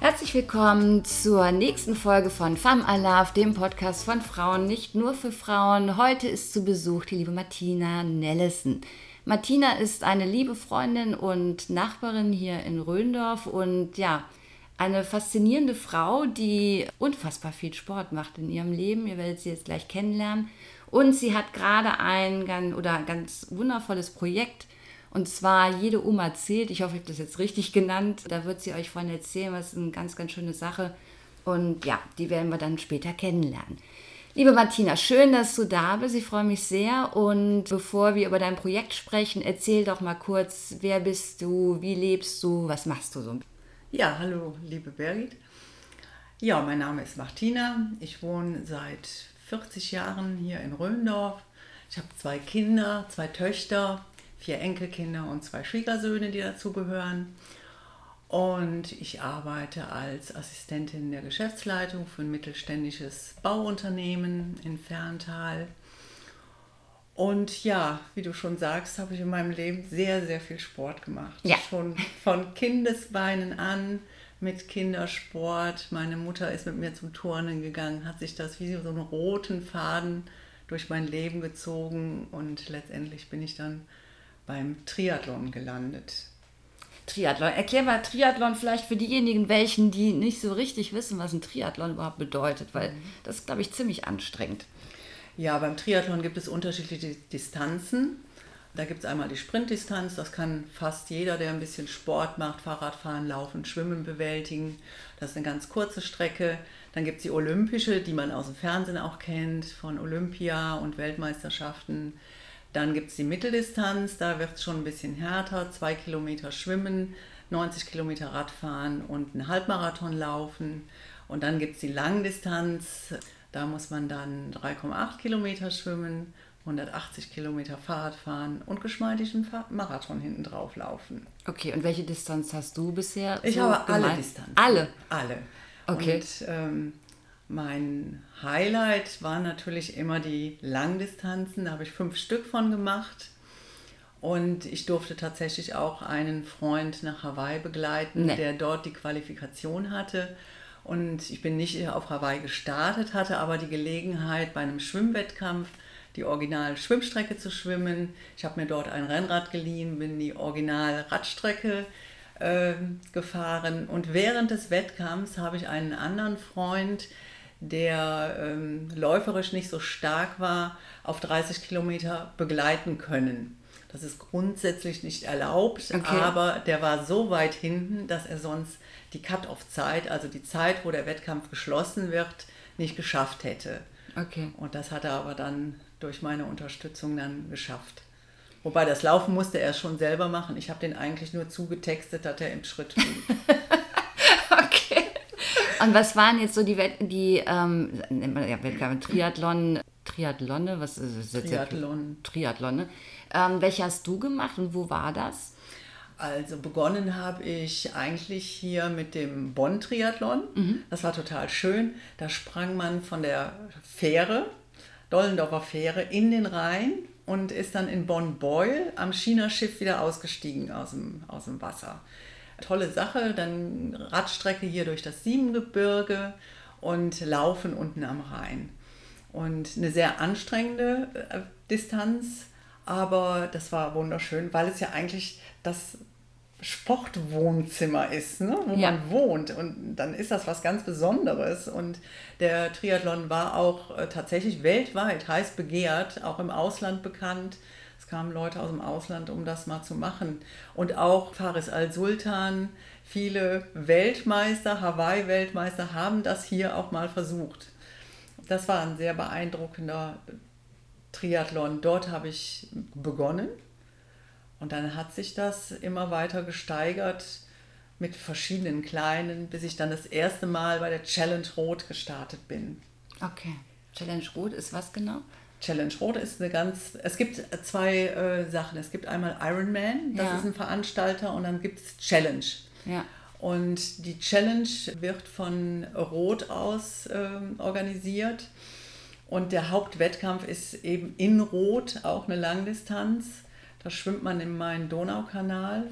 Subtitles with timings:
[0.00, 5.32] Herzlich willkommen zur nächsten Folge von Femme Alaf, dem Podcast von Frauen, nicht nur für
[5.32, 5.96] Frauen.
[5.96, 8.80] Heute ist zu Besuch die liebe Martina Nellison.
[9.24, 14.22] Martina ist eine liebe Freundin und Nachbarin hier in Röndorf und ja,
[14.76, 19.08] eine faszinierende Frau, die unfassbar viel Sport macht in ihrem Leben.
[19.08, 20.48] Ihr werdet sie jetzt gleich kennenlernen.
[20.92, 24.67] Und sie hat gerade ein ganz, oder ganz wundervolles Projekt
[25.10, 26.70] und zwar Jede Oma zählt.
[26.70, 28.24] Ich hoffe, ich habe das jetzt richtig genannt.
[28.28, 30.94] Da wird sie euch von erzählen, was ist eine ganz, ganz schöne Sache.
[31.44, 33.78] Und ja, die werden wir dann später kennenlernen.
[34.34, 36.14] Liebe Martina, schön, dass du da bist.
[36.14, 37.16] Ich freue mich sehr.
[37.16, 41.94] Und bevor wir über dein Projekt sprechen, erzähl doch mal kurz, wer bist du, wie
[41.94, 43.40] lebst du, was machst du so?
[43.90, 45.36] Ja, hallo, liebe Birgit.
[46.40, 47.90] Ja, mein Name ist Martina.
[47.98, 49.08] Ich wohne seit
[49.48, 51.40] 40 Jahren hier in Röndorf.
[51.90, 54.04] Ich habe zwei Kinder, zwei Töchter
[54.38, 57.34] vier Enkelkinder und zwei Schwiegersöhne, die dazugehören.
[58.28, 65.66] Und ich arbeite als Assistentin der Geschäftsleitung für ein mittelständisches Bauunternehmen in Ferntal.
[67.14, 71.04] Und ja, wie du schon sagst, habe ich in meinem Leben sehr, sehr viel Sport
[71.04, 71.40] gemacht.
[71.42, 71.56] Ja.
[71.68, 73.98] Schon von Kindesbeinen an
[74.40, 75.88] mit Kindersport.
[75.90, 79.62] Meine Mutter ist mit mir zum Turnen gegangen, hat sich das wie so einen roten
[79.62, 80.24] Faden
[80.68, 83.86] durch mein Leben gezogen und letztendlich bin ich dann
[84.48, 86.24] beim Triathlon gelandet.
[87.06, 87.52] Triathlon.
[87.52, 91.92] Erklär mal Triathlon vielleicht für diejenigen, welchen, die nicht so richtig wissen, was ein Triathlon
[91.92, 93.02] überhaupt bedeutet, weil mhm.
[93.22, 94.64] das ist, glaube ich, ziemlich anstrengend.
[95.36, 98.16] Ja, beim Triathlon gibt es unterschiedliche Distanzen.
[98.74, 102.60] Da gibt es einmal die Sprintdistanz, das kann fast jeder, der ein bisschen Sport macht,
[102.60, 104.78] Fahrradfahren, Laufen, Schwimmen bewältigen.
[105.18, 106.58] Das ist eine ganz kurze Strecke.
[106.92, 110.96] Dann gibt es die olympische, die man aus dem Fernsehen auch kennt, von Olympia und
[110.96, 112.14] Weltmeisterschaften.
[112.78, 117.16] Dann gibt es die Mitteldistanz, da wird es schon ein bisschen härter, zwei Kilometer schwimmen,
[117.50, 120.88] 90 Kilometer Radfahren und einen Halbmarathon laufen.
[121.26, 123.14] Und dann gibt es die Langdistanz,
[123.50, 130.20] da muss man dann 3,8 Kilometer schwimmen, 180 Kilometer Fahrrad fahren und geschmeidig einen Marathon
[130.20, 131.26] hinten drauf laufen.
[131.48, 133.40] Okay, und welche Distanz hast du bisher?
[133.42, 134.52] Ich so habe alle Distanzen.
[134.54, 134.88] Alle?
[135.08, 135.38] Alle.
[135.88, 136.20] Okay.
[136.20, 136.92] Und ähm,
[137.48, 141.64] mein Highlight war natürlich immer die Langdistanzen.
[141.64, 143.30] Da habe ich fünf Stück von gemacht.
[144.20, 148.36] Und ich durfte tatsächlich auch einen Freund nach Hawaii begleiten, nee.
[148.36, 150.36] der dort die Qualifikation hatte.
[150.84, 155.68] Und ich bin nicht auf Hawaii gestartet, hatte aber die Gelegenheit, bei einem Schwimmwettkampf
[156.16, 158.14] die Original-Schwimmstrecke zu schwimmen.
[158.36, 161.86] Ich habe mir dort ein Rennrad geliehen, bin die Original-Radstrecke
[162.40, 162.74] äh,
[163.12, 163.86] gefahren.
[163.86, 167.06] Und während des Wettkampfs habe ich einen anderen Freund,
[167.60, 173.56] der ähm, läuferisch nicht so stark war, auf 30 Kilometer begleiten können.
[173.90, 176.20] Das ist grundsätzlich nicht erlaubt, okay.
[176.20, 178.76] aber der war so weit hinten, dass er sonst
[179.14, 182.28] die Cut-off-Zeit, also die Zeit, wo der Wettkampf geschlossen wird,
[182.76, 183.80] nicht geschafft hätte.
[184.14, 184.52] Okay.
[184.58, 188.02] Und das hat er aber dann durch meine Unterstützung dann geschafft.
[188.62, 190.56] Wobei das Laufen musste er schon selber machen.
[190.56, 193.24] Ich habe den eigentlich nur zugetextet, dass er im Schritt blieb.
[195.80, 202.16] Und was waren jetzt so die, die ähm, ja, Triathlon, Triathlone, was ist das Triathlon.
[202.22, 202.88] Triathlone.
[203.32, 205.54] Ähm, welche hast du gemacht und wo war das?
[206.16, 210.42] Also begonnen habe ich eigentlich hier mit dem Bonn-Triathlon.
[210.54, 210.82] Mhm.
[210.90, 211.94] Das war total schön.
[212.16, 214.46] Da sprang man von der Fähre,
[215.10, 216.94] Dollendorfer Fähre, in den Rhein
[217.24, 222.00] und ist dann in Bonn-Beul am China-Schiff wieder ausgestiegen aus dem, aus dem Wasser
[222.60, 223.34] tolle Sache.
[223.34, 226.34] Dann Radstrecke hier durch das Siebengebirge
[226.80, 228.70] und Laufen unten am Rhein.
[229.32, 232.46] Und eine sehr anstrengende äh, Distanz,
[232.86, 235.98] aber das war wunderschön, weil es ja eigentlich das
[236.60, 238.58] Sportwohnzimmer ist, ne?
[238.66, 238.90] wo ja.
[238.90, 239.56] man wohnt.
[239.56, 241.68] Und dann ist das was ganz Besonderes.
[241.68, 241.98] Und
[242.40, 247.58] der Triathlon war auch äh, tatsächlich weltweit heiß begehrt, auch im Ausland bekannt
[248.08, 250.40] kamen Leute aus dem Ausland, um das mal zu machen.
[250.74, 252.70] Und auch Faris al-Sultan,
[253.04, 257.68] viele Weltmeister, Hawaii-Weltmeister haben das hier auch mal versucht.
[258.48, 260.18] Das war ein sehr beeindruckender
[261.12, 261.80] Triathlon.
[261.80, 263.48] Dort habe ich begonnen
[264.60, 267.24] und dann hat sich das immer weiter gesteigert
[267.98, 272.80] mit verschiedenen kleinen, bis ich dann das erste Mal bei der Challenge Rot gestartet bin.
[273.20, 273.56] Okay.
[273.94, 275.22] Challenge Rot ist was genau?
[275.60, 278.78] Challenge Rot ist eine ganz, es gibt zwei äh, Sachen.
[278.78, 280.36] Es gibt einmal Ironman, das ja.
[280.38, 282.44] ist ein Veranstalter, und dann gibt es Challenge.
[282.84, 283.04] Ja.
[283.38, 284.68] Und die Challenge
[285.00, 287.28] wird von Rot aus äh,
[287.58, 288.48] organisiert.
[289.28, 293.26] Und der Hauptwettkampf ist eben in Rot, auch eine Langdistanz.
[293.82, 295.84] Da schwimmt man im Main-Donau-Kanal.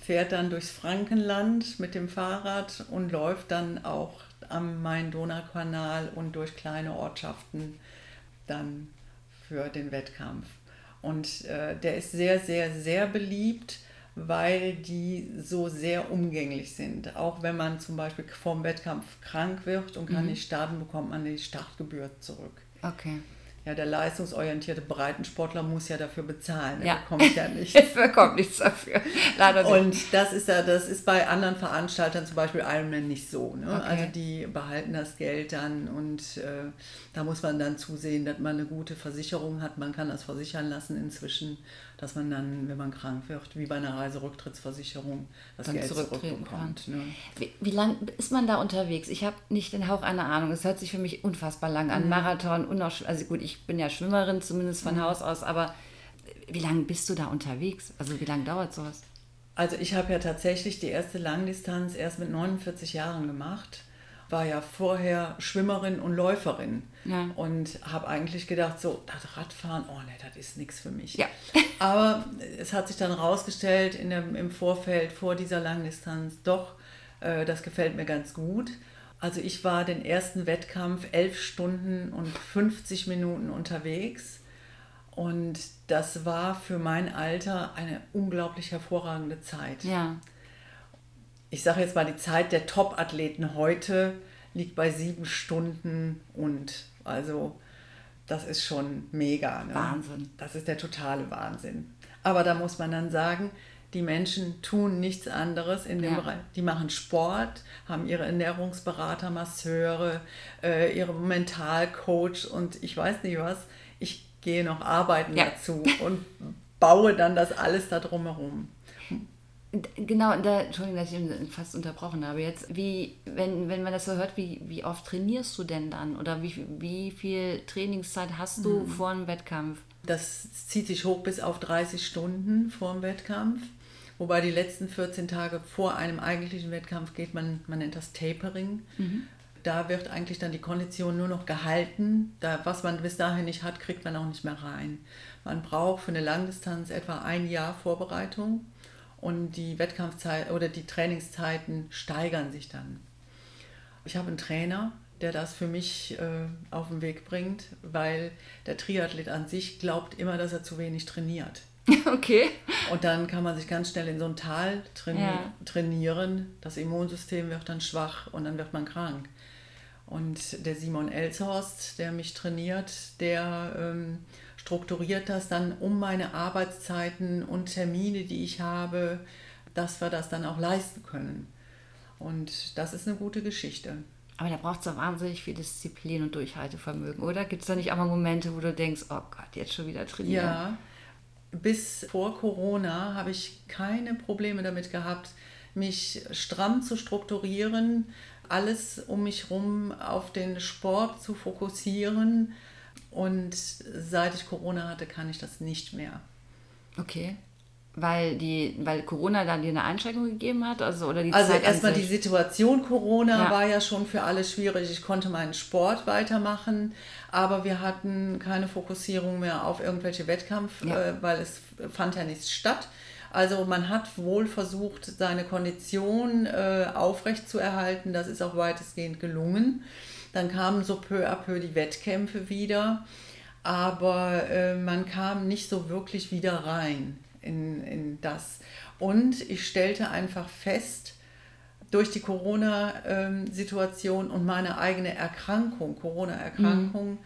[0.00, 6.56] fährt dann durchs Frankenland mit dem Fahrrad und läuft dann auch am Main-Donau-Kanal und durch
[6.56, 7.78] kleine Ortschaften
[8.48, 8.88] dann
[9.48, 10.46] für den Wettkampf.
[11.00, 13.78] Und äh, der ist sehr, sehr, sehr beliebt,
[14.14, 17.16] weil die so sehr umgänglich sind.
[17.16, 20.30] Auch wenn man zum Beispiel vorm Wettkampf krank wird und kann mhm.
[20.30, 22.62] nicht starten, bekommt man die Startgebühr zurück.
[22.82, 23.20] Okay
[23.68, 26.80] ja, der leistungsorientierte Breitensportler muss ja dafür bezahlen.
[26.80, 26.94] Ja.
[26.94, 27.74] Er bekommt ja nichts.
[27.74, 28.98] er bekommt nichts dafür.
[29.36, 29.72] Leider nicht.
[29.72, 33.56] Und das ist ja, das ist bei anderen Veranstaltern, zum Beispiel Ironman, nicht so.
[33.56, 33.66] Ne?
[33.70, 33.86] Okay.
[33.86, 36.72] Also die behalten das Geld dann und äh,
[37.12, 39.76] da muss man dann zusehen, dass man eine gute Versicherung hat.
[39.76, 41.58] Man kann das versichern lassen inzwischen,
[41.98, 46.86] dass man dann, wenn man krank wird, wie bei einer Reiserücktrittsversicherung, das dann Geld zurückbekommt.
[46.86, 47.02] Ne?
[47.36, 49.08] Wie, wie lange ist man da unterwegs?
[49.08, 50.52] Ich habe nicht den Hauch einer Ahnung.
[50.52, 52.04] Es hört sich für mich unfassbar lang an.
[52.04, 52.08] Mhm.
[52.08, 55.02] Marathon, also gut, ich bin ja Schwimmerin, zumindest von mhm.
[55.02, 55.74] Haus aus, aber
[56.48, 57.92] wie lange bist du da unterwegs?
[57.98, 59.02] Also wie lange dauert sowas?
[59.56, 63.80] Also ich habe ja tatsächlich die erste Langdistanz erst mit 49 Jahren gemacht.
[64.30, 67.30] War ja vorher Schwimmerin und Läuferin ja.
[67.36, 71.14] und habe eigentlich gedacht, so, das Radfahren, oh ne, das ist nichts für mich.
[71.14, 71.26] Ja.
[71.78, 72.24] Aber
[72.58, 76.74] es hat sich dann rausgestellt in dem, im Vorfeld vor dieser Langdistanz, doch,
[77.20, 78.70] äh, das gefällt mir ganz gut.
[79.20, 84.40] Also ich war den ersten Wettkampf elf Stunden und 50 Minuten unterwegs.
[85.10, 85.58] Und
[85.88, 89.82] das war für mein Alter eine unglaublich hervorragende Zeit.
[89.82, 90.16] Ja.
[91.50, 94.14] Ich sage jetzt mal, die Zeit der Top-Athleten heute
[94.54, 97.58] liegt bei sieben Stunden und also
[98.26, 99.64] das ist schon mega.
[99.64, 99.74] Ne?
[99.74, 100.30] Wahnsinn.
[100.36, 101.94] Das ist der totale Wahnsinn.
[102.22, 103.50] Aber da muss man dann sagen,
[103.94, 106.20] die Menschen tun nichts anderes in dem ja.
[106.20, 106.38] Bereich.
[106.54, 110.20] Die machen Sport, haben ihre Ernährungsberater, Masseure,
[110.62, 113.56] äh, ihre Mentalcoach und ich weiß nicht was.
[113.98, 115.46] Ich gehe noch arbeiten ja.
[115.46, 116.24] dazu und
[116.78, 118.68] baue dann das alles da drumherum.
[119.96, 122.74] Genau, da, Entschuldigung, dass ich ihn fast unterbrochen habe jetzt.
[122.74, 126.16] Wie, wenn, wenn man das so hört, wie, wie oft trainierst du denn dann?
[126.16, 128.88] Oder wie, wie viel Trainingszeit hast du hm.
[128.88, 129.80] vor einem Wettkampf?
[130.04, 133.60] Das zieht sich hoch bis auf 30 Stunden vor dem Wettkampf.
[134.16, 138.80] Wobei die letzten 14 Tage vor einem eigentlichen Wettkampf geht man, man nennt das Tapering.
[138.96, 139.24] Mhm.
[139.64, 142.34] Da wird eigentlich dann die Kondition nur noch gehalten.
[142.40, 144.98] Da, was man bis dahin nicht hat, kriegt man auch nicht mehr rein.
[145.44, 148.64] Man braucht für eine Langdistanz etwa ein Jahr Vorbereitung
[149.20, 153.00] und die Wettkampfzeit oder die Trainingszeiten steigern sich dann.
[154.04, 158.30] Ich habe einen Trainer, der das für mich äh, auf den Weg bringt, weil
[158.66, 161.62] der Triathlet an sich glaubt immer, dass er zu wenig trainiert.
[162.04, 162.50] Okay.
[162.90, 165.52] Und dann kann man sich ganz schnell in so ein Tal traini ja.
[165.64, 166.54] trainieren.
[166.60, 169.28] Das Immunsystem wird dann schwach und dann wird man krank.
[170.06, 174.18] Und der Simon Elshorst, der mich trainiert, der ähm,
[174.58, 179.20] strukturiert das dann um meine Arbeitszeiten und Termine, die ich habe,
[179.72, 181.46] dass wir das dann auch leisten können.
[182.18, 183.96] Und das ist eine gute Geschichte.
[184.36, 187.44] Aber da braucht es doch wahnsinnig viel Disziplin und Durchhaltevermögen, oder?
[187.44, 190.06] Gibt es da nicht auch mal Momente, wo du denkst, oh Gott, jetzt schon wieder
[190.06, 190.44] trainieren?
[190.44, 190.78] Ja,
[191.52, 195.30] bis vor Corona habe ich keine Probleme damit gehabt,
[195.74, 198.06] mich stramm zu strukturieren,
[198.48, 202.52] alles um mich herum auf den Sport zu fokussieren.
[203.18, 206.20] Und seit ich Corona hatte, kann ich das nicht mehr.
[206.96, 207.36] Okay
[208.00, 210.82] weil die, weil Corona dann dir eine Einschränkung gegeben hat?
[210.82, 213.50] Also, oder die also erstmal die Situation Corona ja.
[213.50, 214.90] war ja schon für alle schwierig.
[214.90, 216.94] Ich konnte meinen Sport weitermachen,
[217.30, 221.00] aber wir hatten keine Fokussierung mehr auf irgendwelche Wettkampf, ja.
[221.00, 221.60] äh, weil es
[221.92, 222.88] fand ja nichts statt.
[223.30, 228.12] Also man hat wohl versucht, seine Kondition äh, aufrecht zu erhalten.
[228.12, 229.82] Das ist auch weitestgehend gelungen.
[230.32, 233.04] Dann kamen so peu à peu die Wettkämpfe wieder,
[233.62, 238.60] aber äh, man kam nicht so wirklich wieder rein in, in das.
[238.98, 241.14] Und ich stellte einfach fest,
[241.90, 247.18] durch die Corona-Situation und meine eigene Erkrankung, Corona-Erkrankung, mhm.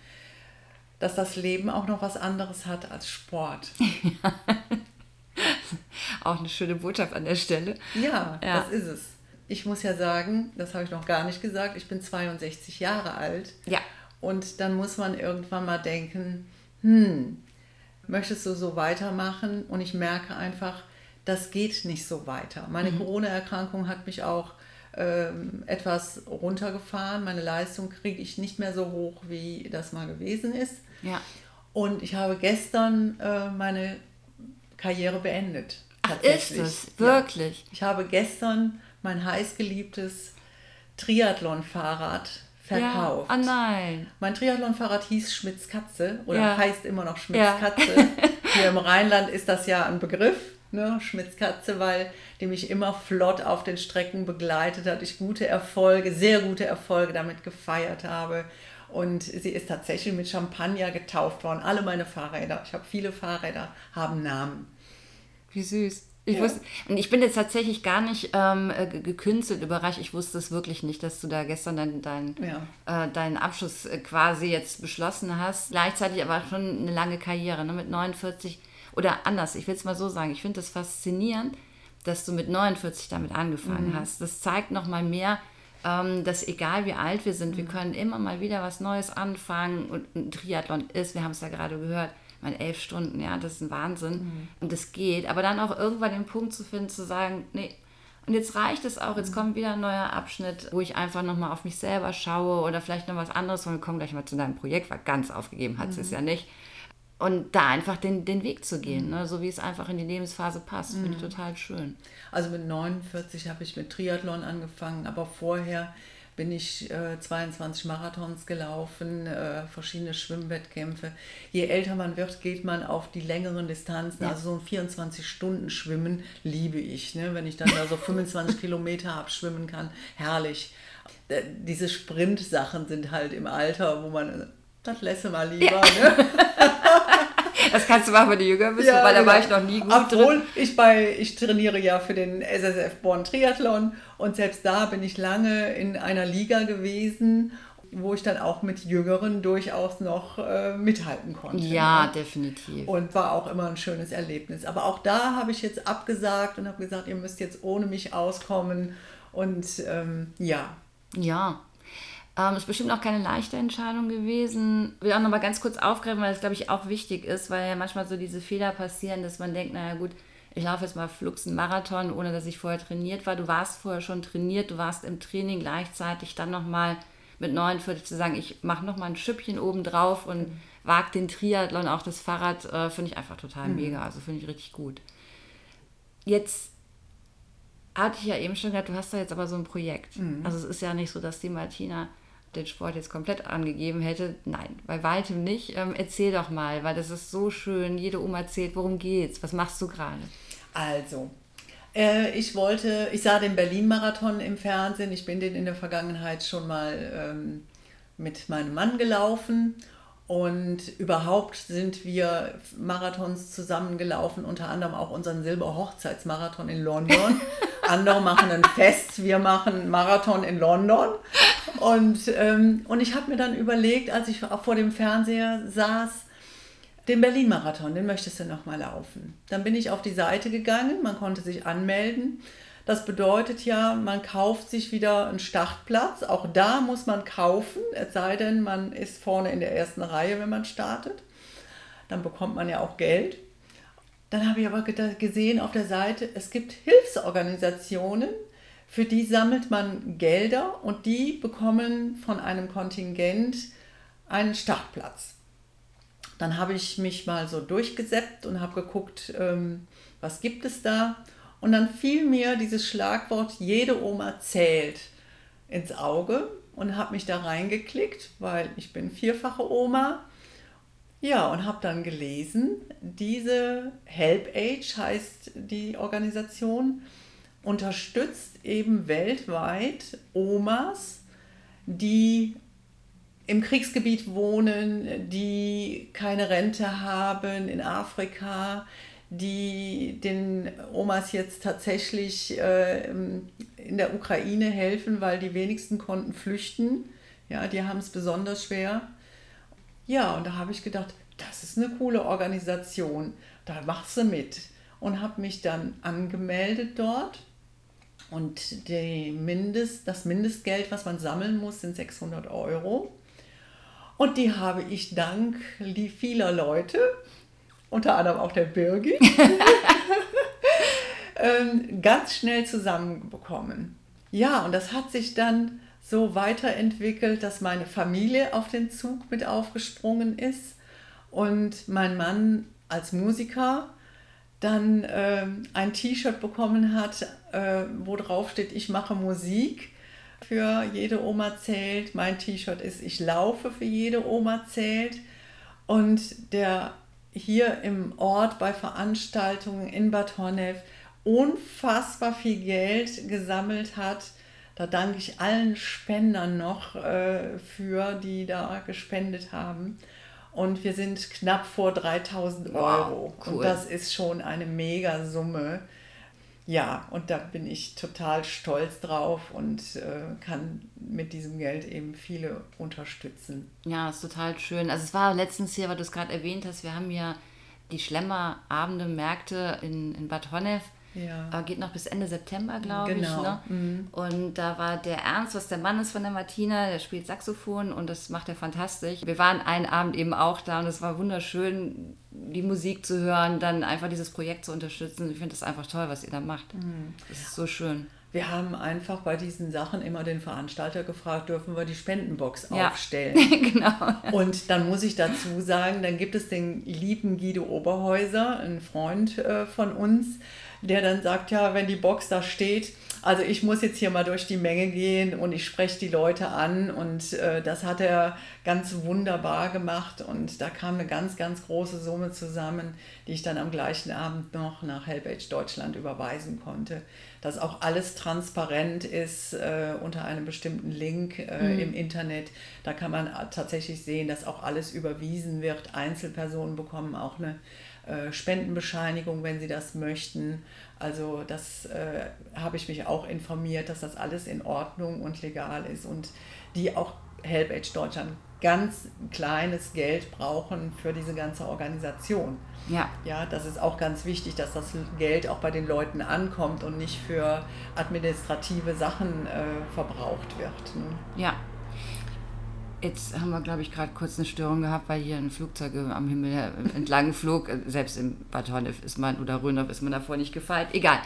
[0.98, 3.70] dass das Leben auch noch was anderes hat als Sport.
[6.22, 7.74] auch eine schöne Botschaft an der Stelle.
[7.94, 9.08] Ja, ja, das ist es.
[9.52, 13.14] Ich muss ja sagen, das habe ich noch gar nicht gesagt, ich bin 62 Jahre
[13.14, 13.52] alt.
[13.66, 13.80] Ja.
[14.22, 16.46] Und dann muss man irgendwann mal denken,
[16.80, 17.36] hm,
[18.06, 19.64] möchtest du so weitermachen?
[19.68, 20.82] Und ich merke einfach,
[21.26, 22.66] das geht nicht so weiter.
[22.70, 22.98] Meine mhm.
[22.98, 24.54] Corona-Erkrankung hat mich auch
[24.96, 27.22] ähm, etwas runtergefahren.
[27.22, 30.76] Meine Leistung kriege ich nicht mehr so hoch, wie das mal gewesen ist.
[31.02, 31.20] Ja.
[31.74, 33.98] Und ich habe gestern äh, meine
[34.78, 35.82] Karriere beendet.
[36.00, 36.86] Ach, ist es?
[36.96, 37.64] Wirklich?
[37.66, 37.68] Ja.
[37.72, 40.34] Ich habe gestern mein heißgeliebtes
[40.96, 42.30] Triathlon-Fahrrad
[42.62, 43.30] verkauft.
[43.30, 43.36] Ja.
[43.36, 44.06] Oh nein.
[44.20, 46.56] Mein Triathlon-Fahrrad hieß Schmitz Katze oder ja.
[46.56, 48.08] heißt immer noch Schmitz Katze.
[48.54, 50.36] Hier im Rheinland ist das ja ein Begriff.
[50.72, 56.12] ne, Schmitzkatze, weil die mich immer flott auf den Strecken begleitet hat, ich gute Erfolge,
[56.12, 58.44] sehr gute Erfolge damit gefeiert habe.
[58.88, 61.60] Und sie ist tatsächlich mit Champagner getauft worden.
[61.60, 64.66] Alle meine Fahrräder, ich habe viele Fahrräder, haben Namen.
[65.52, 66.06] Wie süß.
[66.24, 66.42] Ich ja.
[66.42, 69.98] wusste, und ich bin jetzt tatsächlich gar nicht ähm, äh, gekünstelt überrascht.
[69.98, 73.04] Ich wusste es wirklich nicht, dass du da gestern dein, dein, ja.
[73.04, 75.72] äh, deinen Abschluss äh, quasi jetzt beschlossen hast.
[75.72, 77.72] Gleichzeitig aber schon eine lange Karriere, ne?
[77.72, 78.60] mit 49
[78.94, 79.56] oder anders.
[79.56, 80.30] Ich will es mal so sagen.
[80.30, 81.56] Ich finde es das faszinierend,
[82.04, 83.96] dass du mit 49 damit angefangen mhm.
[83.96, 84.20] hast.
[84.20, 85.40] Das zeigt nochmal mehr,
[85.84, 87.56] ähm, dass egal wie alt wir sind, mhm.
[87.56, 89.86] wir können immer mal wieder was Neues anfangen.
[89.86, 92.10] Und ein Triathlon ist, wir haben es ja gerade gehört,
[92.42, 94.24] meine elf Stunden, ja, das ist ein Wahnsinn.
[94.24, 94.48] Mhm.
[94.60, 95.26] Und das geht.
[95.26, 97.74] Aber dann auch irgendwann den Punkt zu finden, zu sagen, nee,
[98.26, 99.34] und jetzt reicht es auch, jetzt mhm.
[99.34, 103.08] kommt wieder ein neuer Abschnitt, wo ich einfach nochmal auf mich selber schaue oder vielleicht
[103.08, 103.66] noch was anderes.
[103.66, 106.12] Und wir kommen gleich mal zu deinem Projekt, weil ganz aufgegeben hat es mhm.
[106.12, 106.48] ja nicht.
[107.18, 109.10] Und da einfach den, den Weg zu gehen, mhm.
[109.10, 109.26] ne?
[109.28, 111.30] so wie es einfach in die Lebensphase passt, finde ich mhm.
[111.30, 111.96] total schön.
[112.32, 115.94] Also mit 49 habe ich mit Triathlon angefangen, aber vorher
[116.34, 121.12] bin ich äh, 22 Marathons gelaufen, äh, verschiedene Schwimmwettkämpfe.
[121.52, 124.22] Je älter man wird, geht man auf die längeren Distanzen.
[124.22, 124.30] Ja.
[124.30, 127.14] Also so ein 24-Stunden-Schwimmen liebe ich.
[127.14, 127.34] Ne?
[127.34, 130.74] Wenn ich dann da so 25 Kilometer abschwimmen kann, herrlich.
[131.28, 134.50] Äh, diese Sprint-Sachen sind halt im Alter, wo man,
[134.82, 135.82] das lässt mal lieber.
[135.82, 136.16] Ja.
[136.16, 136.26] Ne?
[137.70, 139.32] Das kannst du machen, wenn du jünger bist, ja, weil da genau.
[139.32, 140.42] war ich noch nie gut Obwohl drin.
[140.54, 145.18] Ich, bei, ich trainiere ja für den SSF Born Triathlon und selbst da bin ich
[145.18, 147.52] lange in einer Liga gewesen
[147.92, 151.62] wo ich dann auch mit Jüngeren durchaus noch äh, mithalten konnte.
[151.62, 152.12] Ja, ne?
[152.14, 152.88] definitiv.
[152.88, 154.64] Und war auch immer ein schönes Erlebnis.
[154.64, 158.14] Aber auch da habe ich jetzt abgesagt und habe gesagt, ihr müsst jetzt ohne mich
[158.14, 158.96] auskommen.
[159.32, 160.74] Und ähm, ja.
[161.14, 161.60] Ja,
[162.36, 164.96] ähm, ist bestimmt auch keine leichte Entscheidung gewesen.
[165.00, 167.50] Ich will auch noch mal ganz kurz aufgreifen, weil das, glaube ich, auch wichtig ist,
[167.50, 170.12] weil ja manchmal so diese Fehler passieren, dass man denkt, naja gut,
[170.54, 173.36] ich laufe jetzt mal Flux einen Marathon, ohne dass ich vorher trainiert war.
[173.36, 176.96] Du warst vorher schon trainiert, du warst im Training gleichzeitig dann noch mal
[177.38, 180.60] mit 49 zu sagen, ich mache noch mal ein Schüppchen oben drauf und mhm.
[180.84, 183.76] wage den Triathlon, auch das Fahrrad, äh, finde ich einfach total mhm.
[183.76, 184.02] mega.
[184.02, 185.00] Also finde ich richtig gut.
[186.24, 186.70] Jetzt
[187.94, 190.18] hatte ich ja eben schon gesagt, du hast da jetzt aber so ein Projekt.
[190.18, 190.40] Mhm.
[190.44, 192.08] Also es ist ja nicht so, dass die Martina
[192.54, 194.34] den Sport jetzt komplett angegeben hätte.
[194.44, 195.76] Nein, bei weitem nicht.
[195.76, 197.98] Ähm, erzähl doch mal, weil das ist so schön.
[197.98, 199.42] Jede Oma erzählt, worum geht's?
[199.42, 200.18] Was machst du gerade?
[200.74, 201.30] Also,
[201.94, 205.12] äh, ich wollte, ich sah den Berlin-Marathon im Fernsehen.
[205.12, 207.66] Ich bin den in der Vergangenheit schon mal ähm,
[208.16, 209.76] mit meinem Mann gelaufen.
[210.26, 217.40] Und überhaupt sind wir Marathons zusammengelaufen, unter anderem auch unseren Silber-Hochzeitsmarathon in London.
[217.82, 221.14] Andere machen ein Fest, wir machen Marathon in London.
[221.80, 226.10] Und, ähm, und ich habe mir dann überlegt, als ich vor dem Fernseher saß,
[227.08, 229.36] den Berlin-Marathon, den möchtest du nochmal laufen.
[229.48, 232.40] Dann bin ich auf die Seite gegangen, man konnte sich anmelden.
[232.86, 236.22] Das bedeutet ja, man kauft sich wieder einen Startplatz.
[236.22, 240.38] Auch da muss man kaufen, es sei denn, man ist vorne in der ersten Reihe,
[240.40, 241.22] wenn man startet.
[242.08, 243.36] Dann bekommt man ja auch Geld.
[244.32, 248.30] Dann habe ich aber gesehen auf der Seite, es gibt Hilfsorganisationen,
[248.86, 253.58] für die sammelt man Gelder und die bekommen von einem Kontingent
[254.30, 255.34] einen Startplatz.
[256.38, 259.86] Dann habe ich mich mal so durchgesäppt und habe geguckt, ähm,
[260.22, 261.16] was gibt es da.
[261.60, 264.98] Und dann fiel mir dieses Schlagwort jede Oma zählt
[265.68, 270.24] ins Auge und habe mich da reingeklickt, weil ich bin vierfache Oma.
[271.22, 277.02] Ja, und habe dann gelesen, diese Help Age heißt die Organisation,
[277.62, 281.20] unterstützt eben weltweit Omas,
[281.86, 282.56] die
[283.46, 288.88] im Kriegsgebiet wohnen, die keine Rente haben in Afrika,
[289.30, 297.04] die den Omas jetzt tatsächlich äh, in der Ukraine helfen, weil die wenigsten konnten flüchten.
[297.48, 299.02] Ja, die haben es besonders schwer.
[300.12, 303.32] Ja, und da habe ich gedacht, das ist eine coole Organisation,
[303.64, 304.60] da machst du mit.
[305.00, 307.42] Und habe mich dann angemeldet dort
[308.30, 313.16] und die Mindest, das Mindestgeld, was man sammeln muss, sind 600 Euro.
[314.18, 316.98] Und die habe ich dank vieler Leute,
[317.88, 319.18] unter anderem auch der Birgit,
[321.36, 323.96] ähm, ganz schnell zusammenbekommen.
[324.30, 329.46] Ja, und das hat sich dann so weiterentwickelt, dass meine Familie auf den Zug mit
[329.46, 330.76] aufgesprungen ist
[331.30, 333.88] und mein Mann als Musiker
[334.60, 339.90] dann äh, ein T-Shirt bekommen hat, äh, wo drauf steht, ich mache Musik
[340.46, 342.14] für jede Oma zählt.
[342.14, 345.16] Mein T-Shirt ist, ich laufe für jede Oma zählt.
[345.86, 346.94] Und der
[347.32, 350.76] hier im Ort bei Veranstaltungen in Bad Honnef
[351.24, 354.32] unfassbar viel Geld gesammelt hat.
[354.74, 359.98] Da danke ich allen Spendern noch äh, für, die da gespendet haben.
[360.52, 363.24] Und wir sind knapp vor 3000 Euro.
[363.24, 363.54] Wow, cool.
[363.54, 365.80] Und das ist schon eine Megasumme.
[366.66, 372.14] Ja, und da bin ich total stolz drauf und äh, kann mit diesem Geld eben
[372.14, 373.68] viele unterstützen.
[373.84, 374.88] Ja, ist total schön.
[374.88, 377.34] Also es war letztens hier, weil du es gerade erwähnt hast, wir haben ja
[377.90, 380.82] die Schlemmerabende, Märkte in, in Bad Honnef
[381.14, 381.50] ja.
[381.52, 383.36] Äh, geht noch bis Ende September, glaube genau.
[383.36, 383.42] ich.
[383.42, 383.60] Ne?
[383.68, 384.08] Mhm.
[384.12, 387.92] Und da war der Ernst, was der Mann ist von der Martina, der spielt Saxophon
[387.92, 389.20] und das macht er fantastisch.
[389.24, 393.60] Wir waren einen Abend eben auch da und es war wunderschön, die Musik zu hören,
[393.60, 395.30] dann einfach dieses Projekt zu unterstützen.
[395.30, 396.74] Ich finde das einfach toll, was ihr da macht.
[396.74, 397.14] Mhm.
[397.28, 398.06] Das ist so schön.
[398.32, 402.88] Wir haben einfach bei diesen Sachen immer den Veranstalter gefragt, dürfen wir die Spendenbox ja.
[402.88, 403.36] aufstellen.
[403.74, 403.92] genau.
[404.32, 409.36] Und dann muss ich dazu sagen, dann gibt es den lieben Guido Oberhäuser, ein Freund
[409.36, 410.38] äh, von uns,
[410.80, 414.24] der dann sagt, ja, wenn die Box da steht, also ich muss jetzt hier mal
[414.24, 418.36] durch die Menge gehen und ich spreche die Leute an und äh, das hat er
[418.64, 422.94] ganz wunderbar gemacht und da kam eine ganz, ganz große Summe zusammen,
[423.28, 427.02] die ich dann am gleichen Abend noch nach Helpage Deutschland überweisen konnte.
[427.42, 431.78] Dass auch alles transparent ist äh, unter einem bestimmten Link äh, mhm.
[431.78, 432.50] im Internet.
[432.84, 435.94] Da kann man tatsächlich sehen, dass auch alles überwiesen wird.
[435.94, 437.58] Einzelpersonen bekommen auch eine
[438.06, 440.62] äh, Spendenbescheinigung, wenn sie das möchten.
[440.98, 445.84] Also das äh, habe ich mich auch informiert, dass das alles in Ordnung und legal
[445.86, 446.30] ist und
[446.74, 448.32] die auch HelpAge Deutschland
[448.62, 452.56] ganz kleines Geld brauchen für diese ganze Organisation.
[452.88, 453.08] Ja.
[453.24, 456.96] Ja, das ist auch ganz wichtig, dass das Geld auch bei den Leuten ankommt und
[456.96, 457.64] nicht für
[457.96, 459.64] administrative Sachen äh,
[459.94, 460.96] verbraucht wird.
[460.96, 461.16] Ne?
[461.36, 461.54] Ja,
[463.02, 466.28] Jetzt haben wir, glaube ich, gerade kurz eine Störung gehabt, weil hier ein Flugzeug am
[466.28, 467.68] Himmel entlang flog.
[467.86, 470.86] Selbst im Bad Honnef ist man oder Rönow ist man davor nicht gefeit.
[470.92, 471.18] Egal.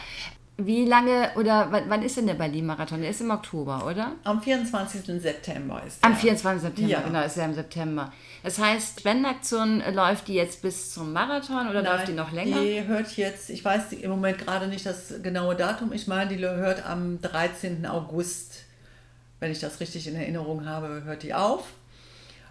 [0.57, 3.01] Wie lange oder wann ist denn der Berlin-Marathon?
[3.01, 4.13] Der ist im Oktober, oder?
[4.23, 5.21] Am 24.
[5.21, 6.09] September ist der.
[6.09, 6.61] Am 24.
[6.61, 7.01] September, ja.
[7.01, 8.11] genau, ist er im September.
[8.43, 12.61] Das heißt, Spendenaktion läuft die jetzt bis zum Marathon oder Nein, läuft die noch länger?
[12.61, 16.43] Die hört jetzt, ich weiß im Moment gerade nicht das genaue Datum, ich meine, die
[16.43, 17.85] hört am 13.
[17.85, 18.67] August
[19.39, 21.73] wenn ich das richtig in Erinnerung habe, hört die auf.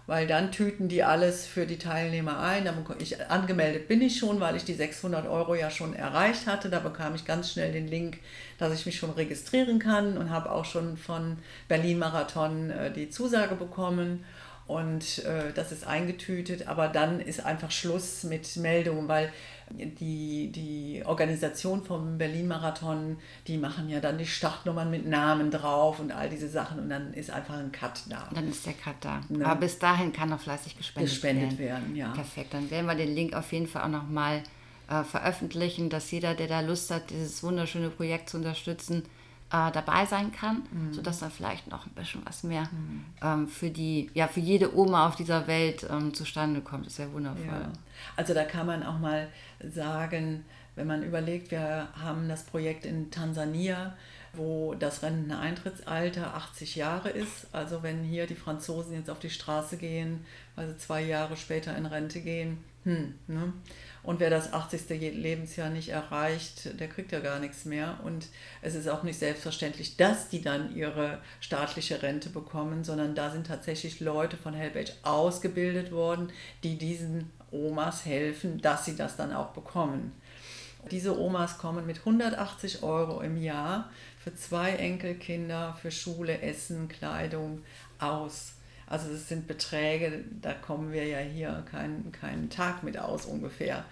[0.07, 2.67] Weil dann tüten die alles für die Teilnehmer ein.
[2.99, 6.69] Ich, angemeldet bin ich schon, weil ich die 600 Euro ja schon erreicht hatte.
[6.69, 8.19] Da bekam ich ganz schnell den Link,
[8.57, 13.09] dass ich mich schon registrieren kann und habe auch schon von Berlin Marathon äh, die
[13.09, 14.23] Zusage bekommen
[14.67, 19.31] und äh, das ist eingetütet, aber dann ist einfach Schluss mit Meldungen, weil
[19.69, 26.11] die, die Organisation vom Berlin-Marathon, die machen ja dann die Startnummern mit Namen drauf und
[26.11, 28.29] all diese Sachen und dann ist einfach ein Cut da.
[28.33, 29.21] Dann ist der Cut da.
[29.29, 29.45] Ne?
[29.45, 31.83] Aber bis dahin kann noch fleißig gespendet, gespendet werden.
[31.85, 31.95] werden.
[31.95, 32.11] ja.
[32.11, 34.43] Perfekt, dann werden wir den Link auf jeden Fall auch nochmal
[34.89, 39.03] äh, veröffentlichen, dass jeder, der da Lust hat, dieses wunderschöne Projekt zu unterstützen,
[39.51, 40.93] äh, dabei sein kann, mhm.
[40.93, 43.05] sodass dann vielleicht noch ein bisschen was mehr mhm.
[43.21, 46.85] ähm, für die, ja, für jede Oma auf dieser Welt ähm, zustande kommt.
[46.85, 47.45] Das ist ja wundervoll.
[47.45, 47.71] Ja.
[48.15, 49.29] Also da kann man auch mal
[49.63, 50.43] sagen,
[50.75, 53.95] wenn man überlegt, wir haben das Projekt in Tansania,
[54.33, 57.47] wo das Renteneintrittsalter 80 Jahre ist.
[57.51, 61.75] Also wenn hier die Franzosen jetzt auf die Straße gehen, weil sie zwei Jahre später
[61.75, 63.53] in Rente gehen, hm, ne?
[64.07, 64.89] Und wer das 80.
[65.15, 67.99] Lebensjahr nicht erreicht, der kriegt ja gar nichts mehr.
[68.05, 68.27] Und
[68.61, 73.47] es ist auch nicht selbstverständlich, dass die dann ihre staatliche Rente bekommen, sondern da sind
[73.47, 76.31] tatsächlich Leute von HelpAge ausgebildet worden,
[76.63, 80.13] die diesen Omas helfen, dass sie das dann auch bekommen.
[80.89, 83.89] Diese Omas kommen mit 180 Euro im Jahr
[84.23, 87.61] für zwei Enkelkinder, für Schule, Essen, Kleidung
[87.99, 88.53] aus.
[88.87, 93.85] Also das sind Beträge, da kommen wir ja hier keinen, keinen Tag mit aus ungefähr.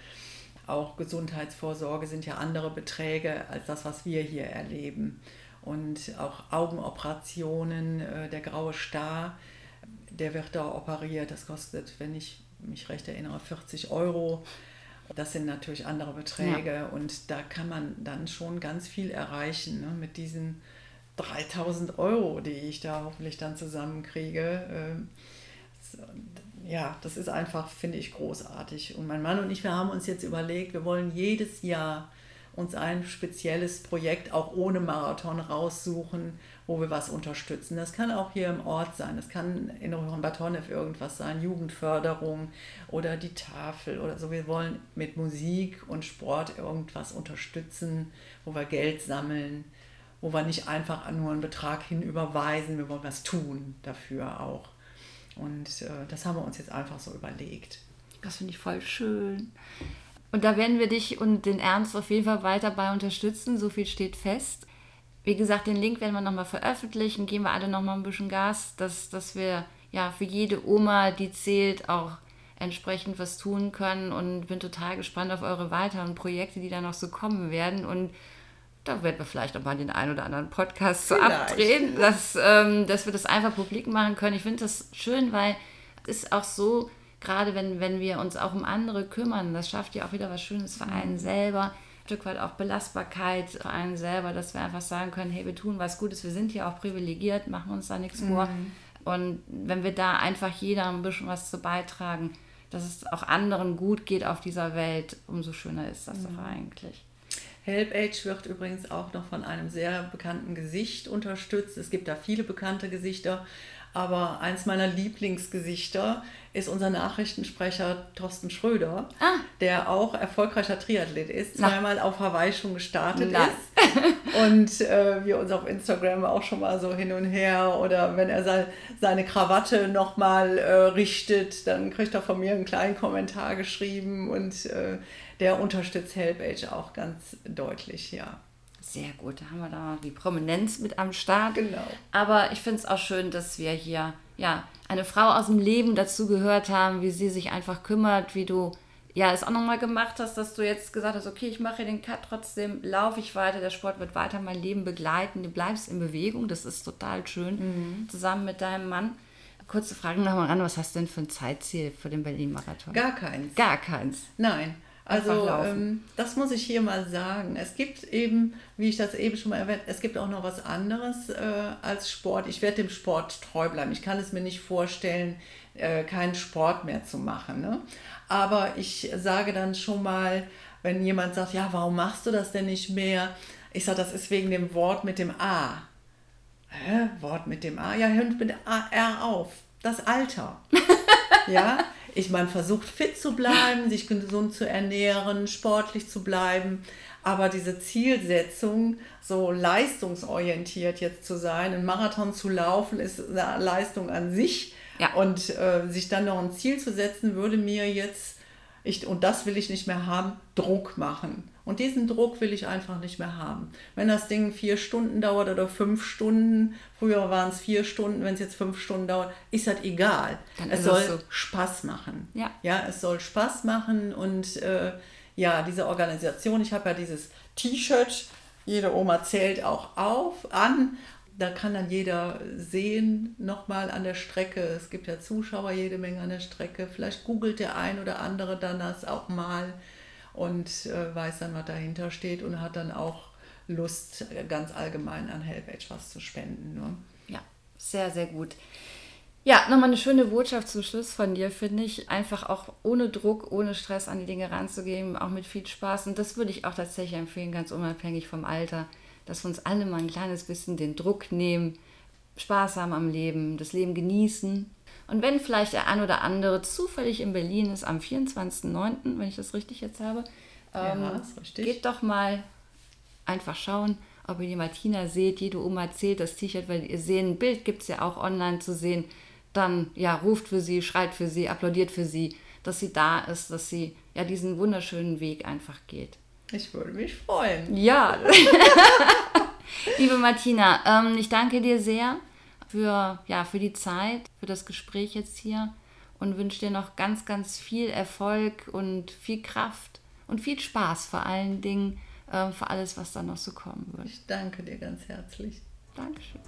[0.67, 5.19] Auch Gesundheitsvorsorge sind ja andere Beträge als das, was wir hier erleben.
[5.61, 9.37] Und auch Augenoperationen, äh, der graue Star,
[10.09, 11.29] der wird da operiert.
[11.29, 14.43] Das kostet, wenn ich mich recht erinnere, 40 Euro.
[15.13, 16.85] Das sind natürlich andere Beträge ja.
[16.87, 20.61] und da kann man dann schon ganz viel erreichen ne, mit diesen
[21.17, 24.65] 3000 Euro, die ich da hoffentlich dann zusammenkriege.
[24.69, 25.09] Ähm,
[26.67, 28.97] ja, das ist einfach, finde ich, großartig.
[28.97, 32.09] Und mein Mann und ich, wir haben uns jetzt überlegt, wir wollen jedes Jahr
[32.55, 37.75] uns ein spezielles Projekt auch ohne Marathon raussuchen, wo wir was unterstützen.
[37.75, 42.49] Das kann auch hier im Ort sein, das kann in Honnef irgendwas sein, Jugendförderung
[42.87, 44.31] oder die Tafel oder so.
[44.31, 48.11] Wir wollen mit Musik und Sport irgendwas unterstützen,
[48.45, 49.65] wo wir Geld sammeln
[50.21, 54.69] wo wir nicht einfach nur einen Betrag hinüberweisen, wir wollen was tun dafür auch.
[55.35, 57.79] Und äh, das haben wir uns jetzt einfach so überlegt.
[58.21, 59.51] Das finde ich voll schön.
[60.31, 63.57] Und da werden wir dich und den Ernst auf jeden Fall weiter bei unterstützen.
[63.57, 64.65] So viel steht fest.
[65.23, 67.25] Wie gesagt, den Link werden wir nochmal veröffentlichen.
[67.25, 71.31] Geben wir alle nochmal ein bisschen Gas, dass, dass wir ja für jede Oma, die
[71.31, 72.11] zählt, auch
[72.57, 74.11] entsprechend was tun können.
[74.11, 77.85] Und bin total gespannt auf eure weiteren Projekte, die da noch so kommen werden.
[77.85, 78.11] Und
[78.85, 82.87] da werden wir vielleicht noch mal den einen oder anderen Podcast so abdrehen, dass, ähm,
[82.87, 84.35] dass wir das einfach publik machen können.
[84.35, 85.55] Ich finde das schön, weil
[86.07, 89.95] es ist auch so, gerade wenn, wenn wir uns auch um andere kümmern, das schafft
[89.95, 91.19] ja auch wieder was Schönes für einen mhm.
[91.19, 91.63] selber.
[91.63, 95.55] Ein Stück weit auch Belastbarkeit für einen selber, dass wir einfach sagen können, hey, wir
[95.55, 98.27] tun was Gutes, wir sind hier auch privilegiert, machen uns da nichts mhm.
[98.29, 98.49] vor.
[99.03, 102.33] Und wenn wir da einfach jeder ein bisschen was zu beitragen,
[102.69, 106.23] dass es auch anderen gut geht auf dieser Welt, umso schöner ist das mhm.
[106.23, 107.04] doch eigentlich.
[107.65, 111.77] HelpAge wird übrigens auch noch von einem sehr bekannten Gesicht unterstützt.
[111.77, 113.45] Es gibt da viele bekannte Gesichter,
[113.95, 119.35] aber eins meiner Lieblingsgesichter ist unser Nachrichtensprecher Thorsten Schröder, ah.
[119.59, 122.03] der auch erfolgreicher Triathlet ist, zweimal Na.
[122.03, 123.45] auf Hawaii schon gestartet Na.
[123.45, 124.35] ist.
[124.41, 128.29] Und äh, wir uns auf Instagram auch schon mal so hin und her oder wenn
[128.29, 128.67] er se
[129.01, 134.65] seine Krawatte nochmal äh, richtet, dann kriegt er von mir einen kleinen Kommentar geschrieben und
[134.67, 134.97] äh,
[135.39, 138.39] der unterstützt HelpAge auch ganz deutlich, ja.
[138.87, 141.55] Sehr gut, da haben wir da die Prominenz mit am Start.
[141.55, 141.81] Genau.
[142.11, 145.95] Aber ich finde es auch schön, dass wir hier ja, eine Frau aus dem Leben
[145.95, 148.71] dazu gehört haben, wie sie sich einfach kümmert, wie du
[149.13, 152.01] ja es auch nochmal gemacht hast, dass du jetzt gesagt hast, okay, ich mache den
[152.01, 155.99] Cut, trotzdem laufe ich weiter, der Sport wird weiter mein Leben begleiten, du bleibst in
[155.99, 158.09] Bewegung, das ist total schön, mhm.
[158.09, 159.15] zusammen mit deinem Mann.
[159.67, 162.93] Kurze Frage nochmal ran, was hast du denn für ein Zeitziel für den Berlin-Marathon?
[162.93, 163.55] Gar keins.
[163.55, 164.19] Gar keins?
[164.37, 164.75] Nein.
[165.07, 167.55] Also ähm, das muss ich hier mal sagen.
[167.55, 170.65] Es gibt eben, wie ich das eben schon mal erwähnt, es gibt auch noch was
[170.65, 171.41] anderes äh,
[171.83, 172.47] als Sport.
[172.47, 173.91] Ich werde dem Sport treu bleiben.
[173.91, 175.35] Ich kann es mir nicht vorstellen,
[175.75, 177.61] äh, keinen Sport mehr zu machen.
[177.61, 177.81] Ne?
[178.27, 180.47] Aber ich sage dann schon mal,
[180.81, 183.35] wenn jemand sagt, ja, warum machst du das denn nicht mehr?
[183.73, 185.83] Ich sage, das ist wegen dem Wort mit dem A.
[186.69, 187.09] Hä?
[187.21, 187.95] Wort mit dem A?
[187.95, 189.51] Ja, hört mit A, R auf.
[189.83, 190.59] Das Alter.
[191.47, 191.77] ja,
[192.15, 196.83] ich meine, versucht fit zu bleiben, sich gesund zu ernähren, sportlich zu bleiben.
[197.23, 204.09] Aber diese Zielsetzung, so leistungsorientiert jetzt zu sein, einen Marathon zu laufen, ist eine Leistung
[204.09, 204.73] an sich.
[204.97, 205.13] Ja.
[205.15, 208.37] Und äh, sich dann noch ein Ziel zu setzen, würde mir jetzt,
[208.85, 211.49] ich, und das will ich nicht mehr haben, Druck machen.
[211.65, 213.71] Und diesen Druck will ich einfach nicht mehr haben.
[213.95, 218.35] Wenn das Ding vier Stunden dauert oder fünf Stunden, früher waren es vier Stunden, wenn
[218.35, 220.37] es jetzt fünf Stunden dauert, ist das egal.
[220.59, 221.19] Dann es soll so.
[221.27, 222.29] Spaß machen.
[222.35, 222.51] Ja.
[222.61, 224.93] ja, es soll Spaß machen und äh,
[225.35, 228.27] ja, diese Organisation, ich habe ja dieses T-Shirt,
[228.65, 230.97] jede Oma zählt auch auf, an.
[231.37, 234.61] Da kann dann jeder sehen, nochmal an der Strecke.
[234.61, 236.87] Es gibt ja Zuschauer jede Menge an der Strecke.
[236.87, 239.73] Vielleicht googelt der ein oder andere dann das auch mal
[240.33, 243.29] und äh, weiß dann, was dahinter steht und hat dann auch
[243.67, 246.75] Lust, ganz allgemein an HelpAge was zu spenden.
[246.75, 246.97] Ne?
[247.27, 247.41] Ja,
[247.77, 248.55] sehr, sehr gut.
[249.43, 252.09] Ja, nochmal eine schöne Botschaft zum Schluss von dir, finde ich.
[252.09, 256.07] Einfach auch ohne Druck, ohne Stress an die Dinge ranzugehen, auch mit viel Spaß.
[256.07, 258.87] Und das würde ich auch tatsächlich empfehlen, ganz unabhängig vom Alter,
[259.25, 261.77] dass wir uns alle mal ein kleines bisschen den Druck nehmen,
[262.37, 264.69] Spaß haben am Leben, das Leben genießen
[265.07, 269.35] und wenn vielleicht der ein oder andere zufällig in Berlin ist am 24.09., wenn ich
[269.35, 270.23] das richtig jetzt habe,
[270.73, 271.21] ähm, ja,
[271.53, 272.43] geht doch mal
[273.25, 275.41] einfach schauen, ob ihr die Martina seht.
[275.41, 278.59] Jede Oma zählt das T-Shirt, weil ihr seht, ein Bild gibt es ja auch online
[278.59, 279.05] zu sehen.
[279.53, 283.51] Dann ja, ruft für sie, schreit für sie, applaudiert für sie, dass sie da ist,
[283.51, 286.17] dass sie ja diesen wunderschönen Weg einfach geht.
[286.51, 287.75] Ich würde mich freuen.
[287.75, 288.17] Ja.
[289.97, 292.17] Liebe Martina, ähm, ich danke dir sehr
[292.67, 295.73] für, ja, für die Zeit, für das Gespräch jetzt hier
[296.19, 301.25] und wünsche dir noch ganz, ganz viel Erfolg und viel Kraft und viel Spaß vor
[301.25, 301.99] allen Dingen
[302.31, 304.07] äh, für alles, was da noch so kommen wird.
[304.07, 305.61] Ich danke dir ganz herzlich.
[305.95, 306.41] Dankeschön.